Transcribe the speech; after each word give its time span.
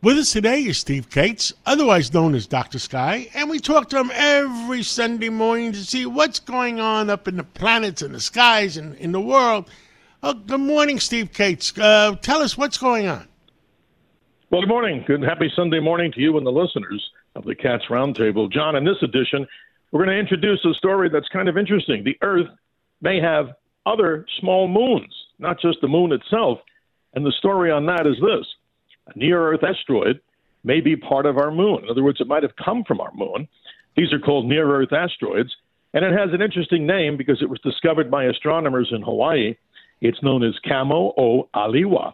With 0.00 0.16
us 0.16 0.30
today 0.30 0.60
is 0.60 0.78
Steve 0.78 1.10
Kates, 1.10 1.52
otherwise 1.66 2.14
known 2.14 2.36
as 2.36 2.46
Dr. 2.46 2.78
Sky, 2.78 3.28
and 3.34 3.50
we 3.50 3.58
talk 3.58 3.88
to 3.88 3.98
him 3.98 4.12
every 4.14 4.84
Sunday 4.84 5.28
morning 5.28 5.72
to 5.72 5.84
see 5.84 6.06
what's 6.06 6.38
going 6.38 6.78
on 6.78 7.10
up 7.10 7.26
in 7.26 7.36
the 7.36 7.42
planets 7.42 8.00
and 8.00 8.14
the 8.14 8.20
skies 8.20 8.76
and 8.76 8.94
in 8.94 9.10
the 9.10 9.20
world. 9.20 9.68
Oh, 10.22 10.34
good 10.34 10.60
morning, 10.60 11.00
Steve 11.00 11.32
Kates. 11.32 11.76
Uh, 11.76 12.14
tell 12.22 12.42
us 12.42 12.56
what's 12.56 12.78
going 12.78 13.08
on. 13.08 13.26
Well, 14.50 14.60
good 14.60 14.68
morning. 14.68 15.02
Good 15.04 15.24
happy 15.24 15.50
Sunday 15.56 15.80
morning 15.80 16.12
to 16.12 16.20
you 16.20 16.36
and 16.36 16.46
the 16.46 16.52
listeners 16.52 17.04
of 17.34 17.44
the 17.44 17.56
Cats 17.56 17.86
Roundtable. 17.90 18.52
John, 18.52 18.76
in 18.76 18.84
this 18.84 19.02
edition, 19.02 19.48
we're 19.90 20.04
going 20.04 20.14
to 20.14 20.20
introduce 20.20 20.64
a 20.64 20.74
story 20.74 21.08
that's 21.08 21.28
kind 21.30 21.48
of 21.48 21.58
interesting. 21.58 22.04
The 22.04 22.16
Earth 22.22 22.46
may 23.00 23.20
have 23.20 23.48
other 23.84 24.26
small 24.38 24.68
moons, 24.68 25.12
not 25.40 25.60
just 25.60 25.78
the 25.80 25.88
moon 25.88 26.12
itself. 26.12 26.60
And 27.14 27.26
the 27.26 27.32
story 27.32 27.72
on 27.72 27.86
that 27.86 28.06
is 28.06 28.14
this 28.20 28.46
near 29.16 29.52
Earth 29.52 29.64
asteroid 29.64 30.20
may 30.64 30.80
be 30.80 30.96
part 30.96 31.26
of 31.26 31.38
our 31.38 31.50
moon. 31.50 31.84
In 31.84 31.90
other 31.90 32.02
words, 32.02 32.20
it 32.20 32.26
might 32.26 32.42
have 32.42 32.56
come 32.62 32.84
from 32.84 33.00
our 33.00 33.12
moon. 33.14 33.48
These 33.96 34.12
are 34.12 34.18
called 34.18 34.46
near 34.46 34.70
Earth 34.70 34.92
asteroids. 34.92 35.54
And 35.94 36.04
it 36.04 36.12
has 36.12 36.30
an 36.32 36.42
interesting 36.42 36.86
name 36.86 37.16
because 37.16 37.40
it 37.40 37.48
was 37.48 37.60
discovered 37.60 38.10
by 38.10 38.24
astronomers 38.24 38.90
in 38.92 39.02
Hawaii. 39.02 39.56
It's 40.00 40.22
known 40.22 40.44
as 40.44 40.54
Kamo'oalewa. 40.66 42.12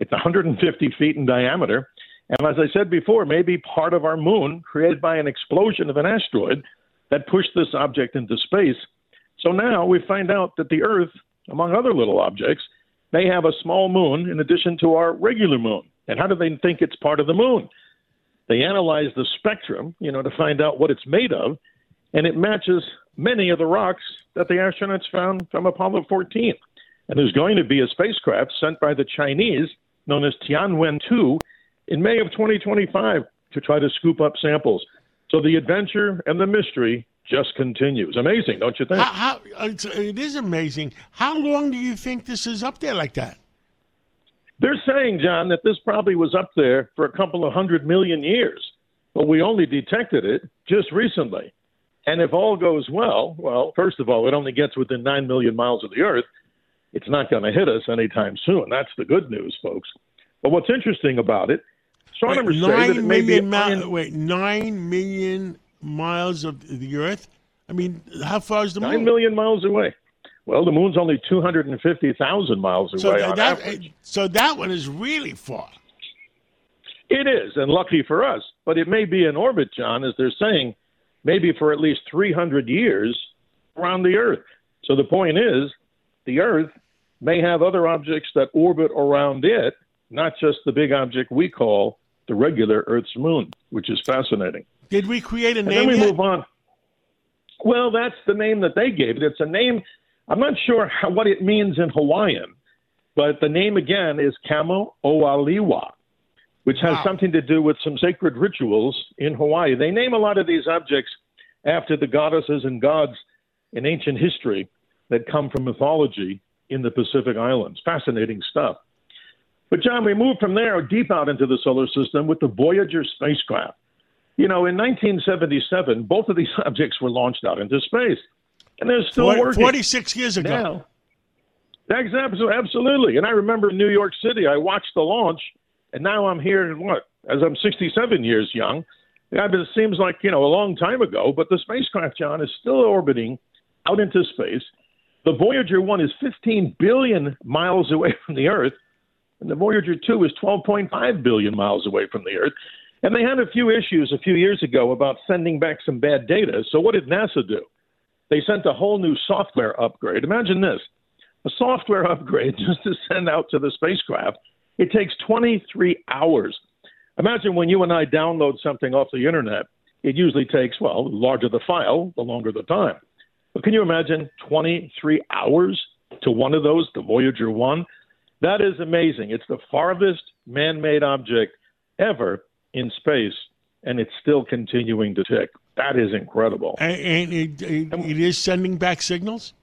It's 0.00 0.10
150 0.10 0.94
feet 0.98 1.16
in 1.16 1.26
diameter. 1.26 1.88
And 2.28 2.48
as 2.48 2.56
I 2.58 2.72
said 2.72 2.90
before, 2.90 3.24
may 3.24 3.42
be 3.42 3.58
part 3.58 3.94
of 3.94 4.04
our 4.04 4.16
moon 4.16 4.62
created 4.62 5.00
by 5.00 5.16
an 5.16 5.26
explosion 5.26 5.90
of 5.90 5.96
an 5.96 6.06
asteroid 6.06 6.62
that 7.10 7.28
pushed 7.28 7.50
this 7.54 7.74
object 7.74 8.16
into 8.16 8.36
space. 8.36 8.76
So 9.38 9.50
now 9.52 9.84
we 9.84 10.00
find 10.08 10.30
out 10.30 10.56
that 10.56 10.68
the 10.68 10.82
Earth, 10.82 11.10
among 11.50 11.74
other 11.74 11.92
little 11.94 12.18
objects, 12.20 12.64
may 13.12 13.26
have 13.26 13.44
a 13.44 13.52
small 13.62 13.88
moon 13.88 14.30
in 14.30 14.40
addition 14.40 14.78
to 14.80 14.94
our 14.94 15.12
regular 15.12 15.58
moon. 15.58 15.82
And 16.08 16.18
how 16.18 16.26
do 16.26 16.34
they 16.34 16.56
think 16.62 16.80
it's 16.80 16.96
part 16.96 17.20
of 17.20 17.26
the 17.26 17.34
moon? 17.34 17.68
They 18.48 18.62
analyze 18.62 19.10
the 19.16 19.26
spectrum, 19.38 19.94
you 20.00 20.12
know, 20.12 20.22
to 20.22 20.30
find 20.36 20.60
out 20.60 20.80
what 20.80 20.90
it's 20.90 21.06
made 21.06 21.32
of, 21.32 21.58
and 22.12 22.26
it 22.26 22.36
matches 22.36 22.82
many 23.16 23.50
of 23.50 23.58
the 23.58 23.66
rocks 23.66 24.02
that 24.34 24.48
the 24.48 24.54
astronauts 24.54 25.10
found 25.10 25.46
from 25.50 25.66
Apollo 25.66 26.06
14. 26.08 26.54
And 27.08 27.18
there's 27.18 27.32
going 27.32 27.56
to 27.56 27.64
be 27.64 27.80
a 27.80 27.86
spacecraft 27.88 28.52
sent 28.60 28.80
by 28.80 28.94
the 28.94 29.04
Chinese, 29.04 29.68
known 30.06 30.24
as 30.24 30.34
Tianwen 30.48 31.00
2, 31.08 31.38
in 31.88 32.02
May 32.02 32.18
of 32.18 32.30
2025 32.32 33.22
to 33.52 33.60
try 33.60 33.78
to 33.78 33.88
scoop 33.90 34.20
up 34.20 34.32
samples. 34.40 34.84
So 35.30 35.40
the 35.40 35.56
adventure 35.56 36.22
and 36.26 36.40
the 36.40 36.46
mystery 36.46 37.06
just 37.28 37.54
continues. 37.54 38.16
Amazing, 38.16 38.58
don't 38.58 38.78
you 38.78 38.86
think? 38.86 39.00
How, 39.00 39.40
how, 39.56 39.66
it 39.66 40.18
is 40.18 40.36
amazing. 40.36 40.92
How 41.10 41.38
long 41.38 41.70
do 41.70 41.76
you 41.76 41.96
think 41.96 42.26
this 42.26 42.46
is 42.46 42.62
up 42.62 42.78
there 42.78 42.94
like 42.94 43.14
that? 43.14 43.38
They're 44.62 44.80
saying, 44.86 45.18
John, 45.22 45.48
that 45.48 45.64
this 45.64 45.76
probably 45.84 46.14
was 46.14 46.36
up 46.36 46.52
there 46.54 46.90
for 46.94 47.04
a 47.04 47.12
couple 47.12 47.44
of 47.44 47.52
hundred 47.52 47.84
million 47.84 48.22
years, 48.22 48.64
but 49.12 49.26
we 49.26 49.42
only 49.42 49.66
detected 49.66 50.24
it 50.24 50.48
just 50.68 50.92
recently. 50.92 51.52
And 52.06 52.22
if 52.22 52.32
all 52.32 52.56
goes 52.56 52.88
well, 52.88 53.34
well, 53.38 53.72
first 53.74 53.98
of 53.98 54.08
all, 54.08 54.28
it 54.28 54.34
only 54.34 54.52
gets 54.52 54.76
within 54.76 55.02
9 55.02 55.26
million 55.26 55.56
miles 55.56 55.82
of 55.82 55.90
the 55.90 56.02
Earth. 56.02 56.24
It's 56.92 57.08
not 57.08 57.28
going 57.28 57.42
to 57.42 57.50
hit 57.50 57.68
us 57.68 57.82
anytime 57.88 58.36
soon. 58.46 58.66
That's 58.70 58.88
the 58.96 59.04
good 59.04 59.30
news, 59.30 59.56
folks. 59.60 59.88
But 60.42 60.50
what's 60.50 60.70
interesting 60.70 61.18
about 61.18 61.50
it, 61.50 61.62
astronomers 62.12 62.62
wait, 62.62 62.70
say 62.70 62.86
that 62.88 62.96
it 62.98 63.04
may 63.04 63.20
be. 63.20 63.40
Mi- 63.40 63.84
wait, 63.84 64.12
9 64.12 64.90
million 64.90 65.58
miles 65.80 66.44
of 66.44 66.60
the 66.68 66.96
Earth? 66.96 67.26
I 67.68 67.72
mean, 67.72 68.00
how 68.24 68.38
far 68.38 68.64
is 68.64 68.74
the 68.74 68.80
moon? 68.80 68.90
Nine 68.90 69.04
million 69.04 69.34
miles 69.34 69.64
away. 69.64 69.92
Well, 70.44 70.64
the 70.64 70.72
moon's 70.72 70.98
only 70.98 71.20
250,000 71.28 72.58
miles 72.60 72.92
away 72.92 73.00
so 73.00 73.30
on 73.30 73.36
that, 73.36 73.60
average. 73.60 73.92
So 74.02 74.26
that 74.28 74.58
one 74.58 74.70
is 74.70 74.88
really 74.88 75.32
far. 75.32 75.68
It 77.08 77.26
is, 77.28 77.52
and 77.56 77.70
lucky 77.70 78.02
for 78.02 78.24
us. 78.24 78.42
But 78.64 78.78
it 78.78 78.88
may 78.88 79.04
be 79.04 79.24
in 79.26 79.36
orbit, 79.36 79.68
John, 79.76 80.02
as 80.02 80.14
they're 80.18 80.32
saying, 80.38 80.74
maybe 81.24 81.52
for 81.58 81.72
at 81.72 81.78
least 81.78 82.00
300 82.10 82.68
years 82.68 83.18
around 83.76 84.02
the 84.02 84.16
Earth. 84.16 84.44
So 84.84 84.96
the 84.96 85.04
point 85.04 85.38
is, 85.38 85.70
the 86.24 86.40
Earth 86.40 86.70
may 87.20 87.40
have 87.40 87.62
other 87.62 87.86
objects 87.86 88.30
that 88.34 88.48
orbit 88.52 88.90
around 88.96 89.44
it, 89.44 89.74
not 90.10 90.32
just 90.40 90.58
the 90.64 90.72
big 90.72 90.92
object 90.92 91.30
we 91.30 91.48
call 91.48 91.98
the 92.28 92.34
regular 92.34 92.84
Earth's 92.86 93.16
moon, 93.16 93.52
which 93.70 93.90
is 93.90 94.00
fascinating. 94.04 94.64
Did 94.88 95.06
we 95.06 95.20
create 95.20 95.56
a 95.56 95.60
and 95.60 95.68
name? 95.68 95.78
then 95.78 95.88
we 95.88 95.96
yet? 95.96 96.10
move 96.10 96.20
on. 96.20 96.44
Well, 97.64 97.90
that's 97.90 98.16
the 98.26 98.34
name 98.34 98.60
that 98.60 98.74
they 98.74 98.90
gave 98.90 99.16
it. 99.16 99.22
It's 99.22 99.40
a 99.40 99.46
name. 99.46 99.82
I'm 100.28 100.40
not 100.40 100.54
sure 100.66 100.88
how, 100.88 101.10
what 101.10 101.26
it 101.26 101.42
means 101.42 101.78
in 101.78 101.88
Hawaiian, 101.90 102.54
but 103.16 103.40
the 103.40 103.48
name 103.48 103.76
again 103.76 104.20
is 104.20 104.34
Kamo 104.48 104.94
Oaliwa, 105.04 105.90
which 106.64 106.78
has 106.80 106.92
Wow. 106.92 107.04
something 107.04 107.32
to 107.32 107.42
do 107.42 107.60
with 107.60 107.76
some 107.82 107.98
sacred 107.98 108.36
rituals 108.36 108.96
in 109.18 109.34
Hawaii. 109.34 109.74
They 109.74 109.90
name 109.90 110.14
a 110.14 110.18
lot 110.18 110.38
of 110.38 110.46
these 110.46 110.66
objects 110.66 111.10
after 111.64 111.96
the 111.96 112.06
goddesses 112.06 112.64
and 112.64 112.80
gods 112.80 113.16
in 113.72 113.86
ancient 113.86 114.18
history 114.18 114.68
that 115.10 115.26
come 115.26 115.50
from 115.50 115.64
mythology 115.64 116.40
in 116.70 116.82
the 116.82 116.90
Pacific 116.90 117.36
Islands. 117.36 117.80
Fascinating 117.84 118.40
stuff. 118.50 118.78
But, 119.70 119.82
John, 119.82 120.04
we 120.04 120.14
moved 120.14 120.38
from 120.40 120.54
there 120.54 120.80
deep 120.82 121.10
out 121.10 121.28
into 121.28 121.46
the 121.46 121.58
solar 121.62 121.86
system 121.88 122.26
with 122.26 122.40
the 122.40 122.46
Voyager 122.48 123.04
spacecraft. 123.04 123.78
You 124.36 124.48
know, 124.48 124.66
in 124.66 124.76
1977, 124.76 126.04
both 126.04 126.28
of 126.28 126.36
these 126.36 126.48
objects 126.66 127.00
were 127.00 127.10
launched 127.10 127.44
out 127.44 127.58
into 127.58 127.80
space, 127.80 128.18
and 128.80 128.88
they're 128.90 129.02
still 129.10 129.26
Forty- 129.26 129.40
working 129.40 129.62
46 129.62 130.16
years 130.16 130.36
ago. 130.36 130.50
now. 130.50 130.86
That's 131.88 132.14
absolutely, 132.14 132.54
absolutely. 132.56 133.16
And 133.16 133.26
I 133.26 133.30
remember 133.30 133.70
in 133.70 133.76
New 133.76 133.88
York 133.88 134.12
City, 134.24 134.46
I 134.46 134.56
watched 134.56 134.92
the 134.94 135.02
launch, 135.02 135.40
and 135.92 136.02
now 136.02 136.26
I'm 136.26 136.40
here. 136.40 136.70
And 136.70 136.80
what? 136.80 137.08
As 137.28 137.38
I'm 137.44 137.54
67 137.56 138.24
years 138.24 138.50
young, 138.54 138.84
yeah, 139.30 139.46
it 139.46 139.68
seems 139.74 139.98
like 139.98 140.16
you 140.22 140.30
know 140.30 140.44
a 140.44 140.46
long 140.46 140.74
time 140.76 141.02
ago. 141.02 141.32
But 141.36 141.48
the 141.50 141.58
spacecraft, 141.58 142.16
John, 142.18 142.40
is 142.42 142.50
still 142.60 142.76
orbiting 142.80 143.38
out 143.88 144.00
into 144.00 144.22
space. 144.32 144.62
The 145.24 145.32
Voyager 145.34 145.80
1 145.80 146.00
is 146.00 146.10
15 146.20 146.76
billion 146.78 147.36
miles 147.44 147.92
away 147.92 148.14
from 148.26 148.34
the 148.36 148.48
Earth, 148.48 148.72
and 149.40 149.50
the 149.50 149.54
Voyager 149.54 149.94
2 149.96 150.24
is 150.24 150.32
12.5 150.42 151.22
billion 151.22 151.54
miles 151.54 151.86
away 151.86 152.06
from 152.10 152.24
the 152.24 152.36
Earth. 152.36 152.52
And 153.04 153.14
they 153.14 153.22
had 153.22 153.40
a 153.40 153.50
few 153.50 153.68
issues 153.70 154.12
a 154.12 154.18
few 154.18 154.34
years 154.34 154.62
ago 154.62 154.92
about 154.92 155.16
sending 155.26 155.58
back 155.58 155.78
some 155.84 155.98
bad 155.98 156.28
data. 156.28 156.62
So 156.70 156.78
what 156.80 156.92
did 156.94 157.08
NASA 157.08 157.46
do? 157.46 157.60
They 158.30 158.40
sent 158.46 158.66
a 158.66 158.72
whole 158.72 158.98
new 158.98 159.14
software 159.26 159.78
upgrade. 159.80 160.24
Imagine 160.24 160.60
this 160.60 160.80
a 161.44 161.50
software 161.58 162.04
upgrade 162.10 162.54
just 162.56 162.82
to 162.84 162.94
send 163.08 163.28
out 163.28 163.46
to 163.50 163.58
the 163.58 163.70
spacecraft. 163.74 164.38
It 164.78 164.90
takes 164.90 165.14
23 165.26 166.04
hours. 166.08 166.58
Imagine 167.18 167.54
when 167.54 167.68
you 167.68 167.82
and 167.82 167.92
I 167.92 168.06
download 168.06 168.54
something 168.62 168.94
off 168.94 169.08
the 169.12 169.26
internet, 169.26 169.66
it 170.02 170.16
usually 170.16 170.46
takes, 170.46 170.80
well, 170.80 171.04
the 171.04 171.16
larger 171.16 171.48
the 171.48 171.60
file, 171.66 172.12
the 172.16 172.22
longer 172.22 172.52
the 172.52 172.62
time. 172.64 172.96
But 173.54 173.62
can 173.62 173.72
you 173.72 173.82
imagine 173.82 174.30
23 174.48 175.22
hours 175.30 175.80
to 176.22 176.30
one 176.30 176.54
of 176.54 176.62
those, 176.62 176.88
the 176.94 177.02
Voyager 177.02 177.50
1? 177.50 177.84
That 178.40 178.60
is 178.60 178.80
amazing. 178.80 179.30
It's 179.30 179.44
the 179.48 179.58
farthest 179.70 180.22
man 180.46 180.80
made 180.80 181.02
object 181.02 181.52
ever 181.98 182.44
in 182.74 182.90
space, 182.96 183.34
and 183.84 184.00
it's 184.00 184.10
still 184.20 184.44
continuing 184.44 185.14
to 185.14 185.24
tick. 185.24 185.50
That 185.76 185.98
is 185.98 186.12
incredible. 186.12 186.76
And, 186.78 187.00
and 187.00 187.32
it, 187.32 187.62
it, 187.62 187.94
it 187.94 188.20
is 188.20 188.38
sending 188.38 188.76
back 188.76 189.00
signals? 189.02 189.54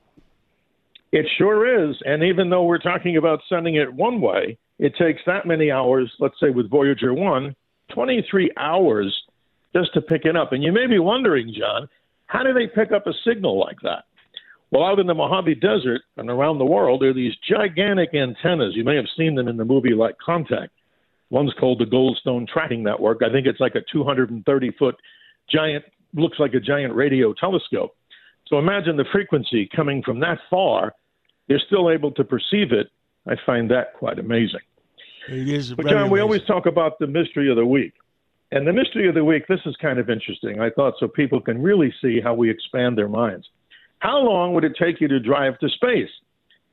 It 1.12 1.26
sure 1.38 1.90
is. 1.90 1.98
And 2.06 2.24
even 2.24 2.50
though 2.50 2.64
we're 2.64 2.80
talking 2.80 3.18
about 3.18 3.42
sending 3.50 3.76
it 3.76 3.94
one 3.94 4.22
way, 4.22 4.58
it 4.78 4.96
takes 4.96 5.22
that 5.26 5.46
many 5.46 5.72
hours, 5.72 6.12
let's 6.20 6.40
say 6.40 6.50
with 6.50 6.70
Voyager 6.70 7.14
1, 7.14 7.56
23 7.94 8.52
hours 8.58 9.24
just 9.76 9.94
to 9.94 10.02
pick 10.02 10.26
it 10.26 10.36
up. 10.36 10.52
And 10.52 10.64
you 10.64 10.72
may 10.72 10.88
be 10.88 11.00
wondering, 11.00 11.54
John, 11.58 11.88
how 12.28 12.44
do 12.44 12.54
they 12.54 12.68
pick 12.68 12.92
up 12.92 13.08
a 13.08 13.14
signal 13.26 13.60
like 13.60 13.78
that? 13.84 14.06
Well, 14.72 14.86
out 14.86 15.00
in 15.00 15.08
the 15.08 15.16
Mojave 15.16 15.56
Desert 15.56 16.02
and 16.18 16.30
around 16.30 16.60
the 16.60 16.66
world, 16.66 17.02
there 17.02 17.10
are 17.10 17.14
these 17.14 17.34
gigantic 17.48 18.14
antennas. 18.14 18.76
You 18.76 18.84
may 18.84 18.96
have 18.96 19.08
seen 19.18 19.34
them 19.34 19.48
in 19.48 19.58
the 19.58 19.66
movie 19.66 19.96
like 19.96 20.16
Contact. 20.24 20.72
One's 21.32 21.54
called 21.60 21.80
the 21.80 21.86
Goldstone 21.86 22.48
Tracking 22.48 22.84
Network. 22.84 23.22
I 23.24 23.32
think 23.32 23.48
it's 23.48 23.60
like 23.60 23.76
a 23.76 23.82
230 23.92 24.72
foot 24.78 24.96
giant, 25.50 25.86
looks 26.14 26.40
like 26.40 26.54
a 26.54 26.60
giant 26.60 26.96
radio 26.96 27.34
telescope. 27.34 27.96
So 28.48 28.58
imagine 28.58 28.98
the 28.98 29.06
frequency 29.12 29.70
coming 29.76 30.02
from 30.04 30.20
that 30.22 30.40
far. 30.50 30.94
They're 31.48 31.62
still 31.66 31.90
able 31.92 32.12
to 32.12 32.24
perceive 32.24 32.72
it. 32.72 32.88
I 33.28 33.36
find 33.46 33.70
that 33.72 33.94
quite 33.94 34.20
amazing. 34.20 34.62
It 35.28 35.48
is. 35.48 35.74
But 35.74 35.88
John, 35.88 36.10
we 36.10 36.20
always 36.20 36.44
talk 36.44 36.66
about 36.66 36.98
the 37.00 37.08
mystery 37.08 37.50
of 37.50 37.58
the 37.58 37.66
week. 37.66 37.94
And 38.52 38.66
the 38.66 38.74
mystery 38.74 39.08
of 39.08 39.14
the 39.14 39.24
week, 39.24 39.46
this 39.48 39.60
is 39.66 39.76
kind 39.80 40.00
of 40.00 40.10
interesting, 40.10 40.60
I 40.60 40.72
thought, 40.72 40.96
so 41.00 41.08
people 41.08 41.40
can 41.40 41.62
really 41.62 41.94
see 42.02 42.20
how 42.20 42.34
we 42.34 42.50
expand 42.50 42.98
their 42.98 43.08
minds. 43.08 43.48
How 44.00 44.18
long 44.18 44.54
would 44.54 44.64
it 44.64 44.76
take 44.80 45.00
you 45.00 45.08
to 45.08 45.20
drive 45.20 45.60
to 45.60 45.70
space? 45.70 46.10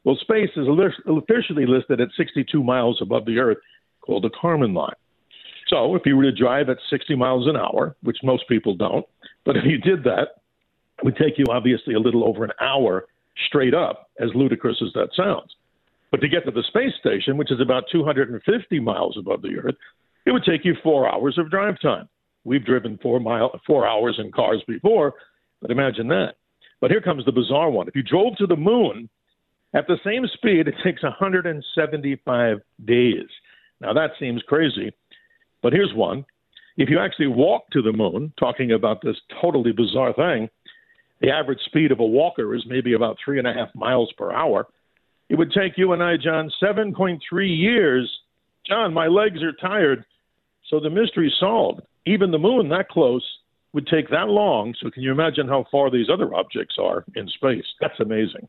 Well, 0.04 0.16
space 0.16 0.50
is 0.56 0.66
officially 1.06 1.66
listed 1.66 2.00
at 2.00 2.08
62 2.16 2.62
miles 2.62 3.02
above 3.02 3.26
the 3.26 3.38
Earth, 3.38 3.58
called 4.00 4.24
the 4.24 4.30
Kármán 4.30 4.74
line. 4.74 4.94
So 5.68 5.94
if 5.94 6.02
you 6.04 6.16
were 6.16 6.22
to 6.22 6.32
drive 6.32 6.68
at 6.68 6.78
60 6.90 7.16
miles 7.16 7.46
an 7.46 7.56
hour, 7.56 7.96
which 8.02 8.18
most 8.22 8.48
people 8.48 8.74
don't, 8.74 9.04
but 9.44 9.56
if 9.56 9.64
you 9.64 9.78
did 9.78 10.04
that, 10.04 10.28
it 10.98 11.04
would 11.04 11.16
take 11.16 11.38
you 11.38 11.44
obviously 11.50 11.94
a 11.94 12.00
little 12.00 12.24
over 12.26 12.44
an 12.44 12.52
hour 12.60 13.06
straight 13.48 13.74
up, 13.74 14.10
as 14.20 14.30
ludicrous 14.34 14.80
as 14.82 14.92
that 14.94 15.08
sounds. 15.14 15.54
But 16.10 16.20
to 16.20 16.28
get 16.28 16.44
to 16.44 16.50
the 16.50 16.62
space 16.68 16.92
station, 17.00 17.36
which 17.36 17.50
is 17.50 17.60
about 17.60 17.84
250 17.90 18.80
miles 18.80 19.16
above 19.18 19.42
the 19.42 19.58
Earth, 19.58 19.74
it 20.24 20.30
would 20.30 20.44
take 20.44 20.64
you 20.64 20.74
four 20.82 21.12
hours 21.12 21.36
of 21.38 21.50
drive 21.50 21.80
time. 21.80 22.08
We've 22.44 22.64
driven 22.64 22.98
four 23.02 23.18
mile 23.18 23.60
four 23.66 23.86
hours 23.86 24.16
in 24.18 24.30
cars 24.30 24.62
before, 24.68 25.14
but 25.60 25.70
imagine 25.70 26.08
that. 26.08 26.34
But 26.80 26.90
here 26.90 27.00
comes 27.00 27.24
the 27.24 27.32
bizarre 27.32 27.70
one. 27.70 27.88
If 27.88 27.96
you 27.96 28.02
drove 28.02 28.36
to 28.36 28.46
the 28.46 28.56
moon 28.56 29.08
at 29.74 29.86
the 29.88 29.98
same 30.04 30.26
speed, 30.32 30.68
it 30.68 30.74
takes 30.84 31.02
175 31.02 32.58
days. 32.84 33.28
Now 33.80 33.92
that 33.92 34.12
seems 34.18 34.42
crazy, 34.42 34.92
but 35.62 35.72
here's 35.72 35.94
one. 35.94 36.24
If 36.76 36.90
you 36.90 36.98
actually 36.98 37.28
walk 37.28 37.70
to 37.70 37.82
the 37.82 37.92
moon, 37.92 38.32
talking 38.38 38.72
about 38.72 39.02
this 39.02 39.16
totally 39.40 39.72
bizarre 39.72 40.12
thing, 40.12 40.48
the 41.20 41.30
average 41.30 41.60
speed 41.64 41.92
of 41.92 42.00
a 42.00 42.06
walker 42.06 42.54
is 42.54 42.64
maybe 42.66 42.92
about 42.92 43.16
three 43.24 43.38
and 43.38 43.46
a 43.46 43.52
half 43.52 43.74
miles 43.74 44.12
per 44.18 44.32
hour. 44.32 44.66
It 45.28 45.36
would 45.36 45.52
take 45.52 45.78
you 45.78 45.92
and 45.92 46.02
I, 46.02 46.16
John, 46.16 46.52
7.3 46.62 47.20
years. 47.58 48.10
John, 48.66 48.92
my 48.92 49.06
legs 49.06 49.42
are 49.42 49.52
tired. 49.52 50.04
So 50.68 50.78
the 50.78 50.90
mystery 50.90 51.32
solved. 51.40 51.80
Even 52.04 52.30
the 52.30 52.38
moon 52.38 52.68
that 52.68 52.88
close 52.88 53.24
would 53.72 53.86
take 53.86 54.08
that 54.10 54.28
long. 54.28 54.74
So 54.80 54.90
can 54.90 55.02
you 55.02 55.12
imagine 55.12 55.48
how 55.48 55.64
far 55.70 55.90
these 55.90 56.08
other 56.12 56.34
objects 56.34 56.76
are 56.78 57.04
in 57.14 57.28
space? 57.28 57.64
That's 57.80 57.98
amazing. 58.00 58.48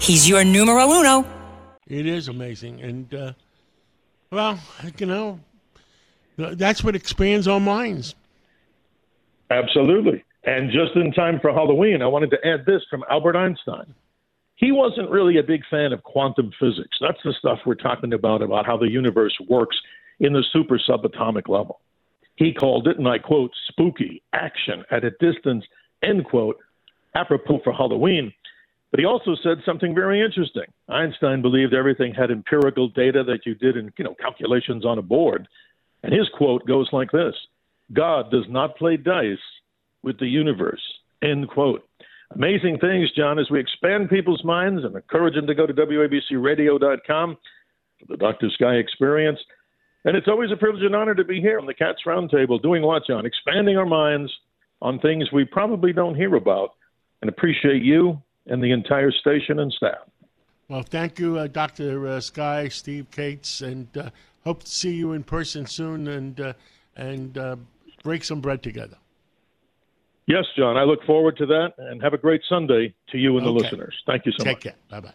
He's 0.00 0.28
your 0.28 0.44
numero 0.44 0.90
uno. 0.90 1.24
It 1.86 2.06
is 2.06 2.28
amazing. 2.28 2.80
And, 2.82 3.14
uh, 3.14 3.32
well, 4.30 4.58
you 4.98 5.06
know, 5.06 5.40
that's 6.36 6.84
what 6.84 6.94
expands 6.94 7.48
our 7.48 7.60
minds. 7.60 8.14
Absolutely. 9.50 10.24
And 10.44 10.70
just 10.70 10.94
in 10.94 11.12
time 11.12 11.40
for 11.40 11.52
Halloween, 11.52 12.02
I 12.02 12.06
wanted 12.06 12.30
to 12.30 12.46
add 12.46 12.66
this 12.66 12.82
from 12.90 13.04
Albert 13.10 13.36
Einstein. 13.36 13.94
He 14.56 14.72
wasn't 14.72 15.10
really 15.10 15.38
a 15.38 15.42
big 15.42 15.62
fan 15.70 15.92
of 15.92 16.02
quantum 16.02 16.50
physics. 16.58 16.96
That's 17.00 17.22
the 17.24 17.34
stuff 17.38 17.58
we're 17.66 17.74
talking 17.74 18.12
about, 18.12 18.42
about 18.42 18.66
how 18.66 18.76
the 18.76 18.90
universe 18.90 19.36
works 19.48 19.76
in 20.20 20.32
the 20.32 20.44
super 20.52 20.78
subatomic 20.78 21.48
level. 21.48 21.80
He 22.36 22.52
called 22.52 22.88
it, 22.88 22.98
and 22.98 23.08
I 23.08 23.18
quote, 23.18 23.52
spooky 23.68 24.22
action 24.32 24.84
at 24.90 25.04
a 25.04 25.10
distance, 25.20 25.64
end 26.02 26.24
quote, 26.24 26.58
apropos 27.14 27.60
for 27.64 27.72
Halloween. 27.72 28.32
But 28.90 29.00
he 29.00 29.06
also 29.06 29.34
said 29.42 29.58
something 29.64 29.94
very 29.94 30.22
interesting. 30.24 30.64
Einstein 30.88 31.42
believed 31.42 31.74
everything 31.74 32.14
had 32.14 32.30
empirical 32.30 32.88
data 32.88 33.24
that 33.24 33.44
you 33.44 33.54
did 33.54 33.76
in, 33.76 33.92
you 33.98 34.04
know, 34.04 34.14
calculations 34.14 34.84
on 34.84 34.98
a 34.98 35.02
board. 35.02 35.48
And 36.02 36.12
his 36.12 36.28
quote 36.36 36.66
goes 36.66 36.88
like 36.92 37.10
this 37.10 37.34
God 37.92 38.30
does 38.30 38.44
not 38.48 38.76
play 38.76 38.96
dice 38.96 39.38
with 40.02 40.18
the 40.18 40.26
universe. 40.26 40.82
End 41.22 41.48
quote. 41.48 41.82
Amazing 42.34 42.78
things, 42.80 43.10
John, 43.16 43.38
as 43.38 43.50
we 43.50 43.60
expand 43.60 44.10
people's 44.10 44.44
minds 44.44 44.84
and 44.84 44.94
encourage 44.94 45.34
them 45.34 45.46
to 45.46 45.54
go 45.54 45.66
to 45.66 45.72
WABCRadio.com 45.72 47.36
for 48.00 48.06
the 48.08 48.16
Dr. 48.16 48.50
Sky 48.50 48.74
experience. 48.74 49.38
And 50.04 50.16
it's 50.16 50.28
always 50.28 50.50
a 50.52 50.56
privilege 50.56 50.84
and 50.84 50.94
honor 50.94 51.14
to 51.14 51.24
be 51.24 51.40
here 51.40 51.58
on 51.58 51.66
the 51.66 51.74
Cats 51.74 52.02
Roundtable 52.06 52.60
doing 52.62 52.82
what, 52.82 53.06
John? 53.06 53.26
Expanding 53.26 53.76
our 53.76 53.86
minds 53.86 54.32
on 54.82 54.98
things 55.00 55.30
we 55.32 55.44
probably 55.44 55.92
don't 55.92 56.14
hear 56.14 56.34
about 56.34 56.70
and 57.22 57.28
appreciate 57.28 57.82
you 57.82 58.20
and 58.46 58.62
the 58.62 58.72
entire 58.72 59.10
station 59.10 59.60
and 59.60 59.72
staff. 59.72 59.98
Well, 60.68 60.82
thank 60.82 61.18
you, 61.18 61.38
uh, 61.38 61.46
Dr. 61.46 62.08
Uh, 62.08 62.20
Sky, 62.20 62.68
Steve 62.68 63.10
Kates, 63.10 63.60
and 63.60 63.86
uh, 63.96 64.10
hope 64.44 64.64
to 64.64 64.70
see 64.70 64.94
you 64.94 65.12
in 65.12 65.22
person 65.22 65.66
soon 65.66 66.08
and 66.08 66.40
uh, 66.40 66.52
and 66.96 67.38
uh, 67.38 67.56
break 68.02 68.24
some 68.24 68.40
bread 68.40 68.62
together. 68.62 68.96
Yes, 70.26 70.44
John. 70.56 70.76
I 70.76 70.82
look 70.82 71.04
forward 71.04 71.36
to 71.36 71.46
that, 71.46 71.74
and 71.78 72.02
have 72.02 72.14
a 72.14 72.18
great 72.18 72.42
Sunday 72.48 72.94
to 73.10 73.18
you 73.18 73.38
and 73.38 73.46
okay. 73.46 73.58
the 73.58 73.64
listeners. 73.64 73.94
Thank 74.06 74.26
you 74.26 74.32
so 74.32 74.44
Take 74.44 74.56
much. 74.56 74.62
Take 74.62 74.72
care. 74.72 75.00
Bye 75.00 75.08
bye. 75.08 75.14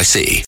NYC. 0.01 0.31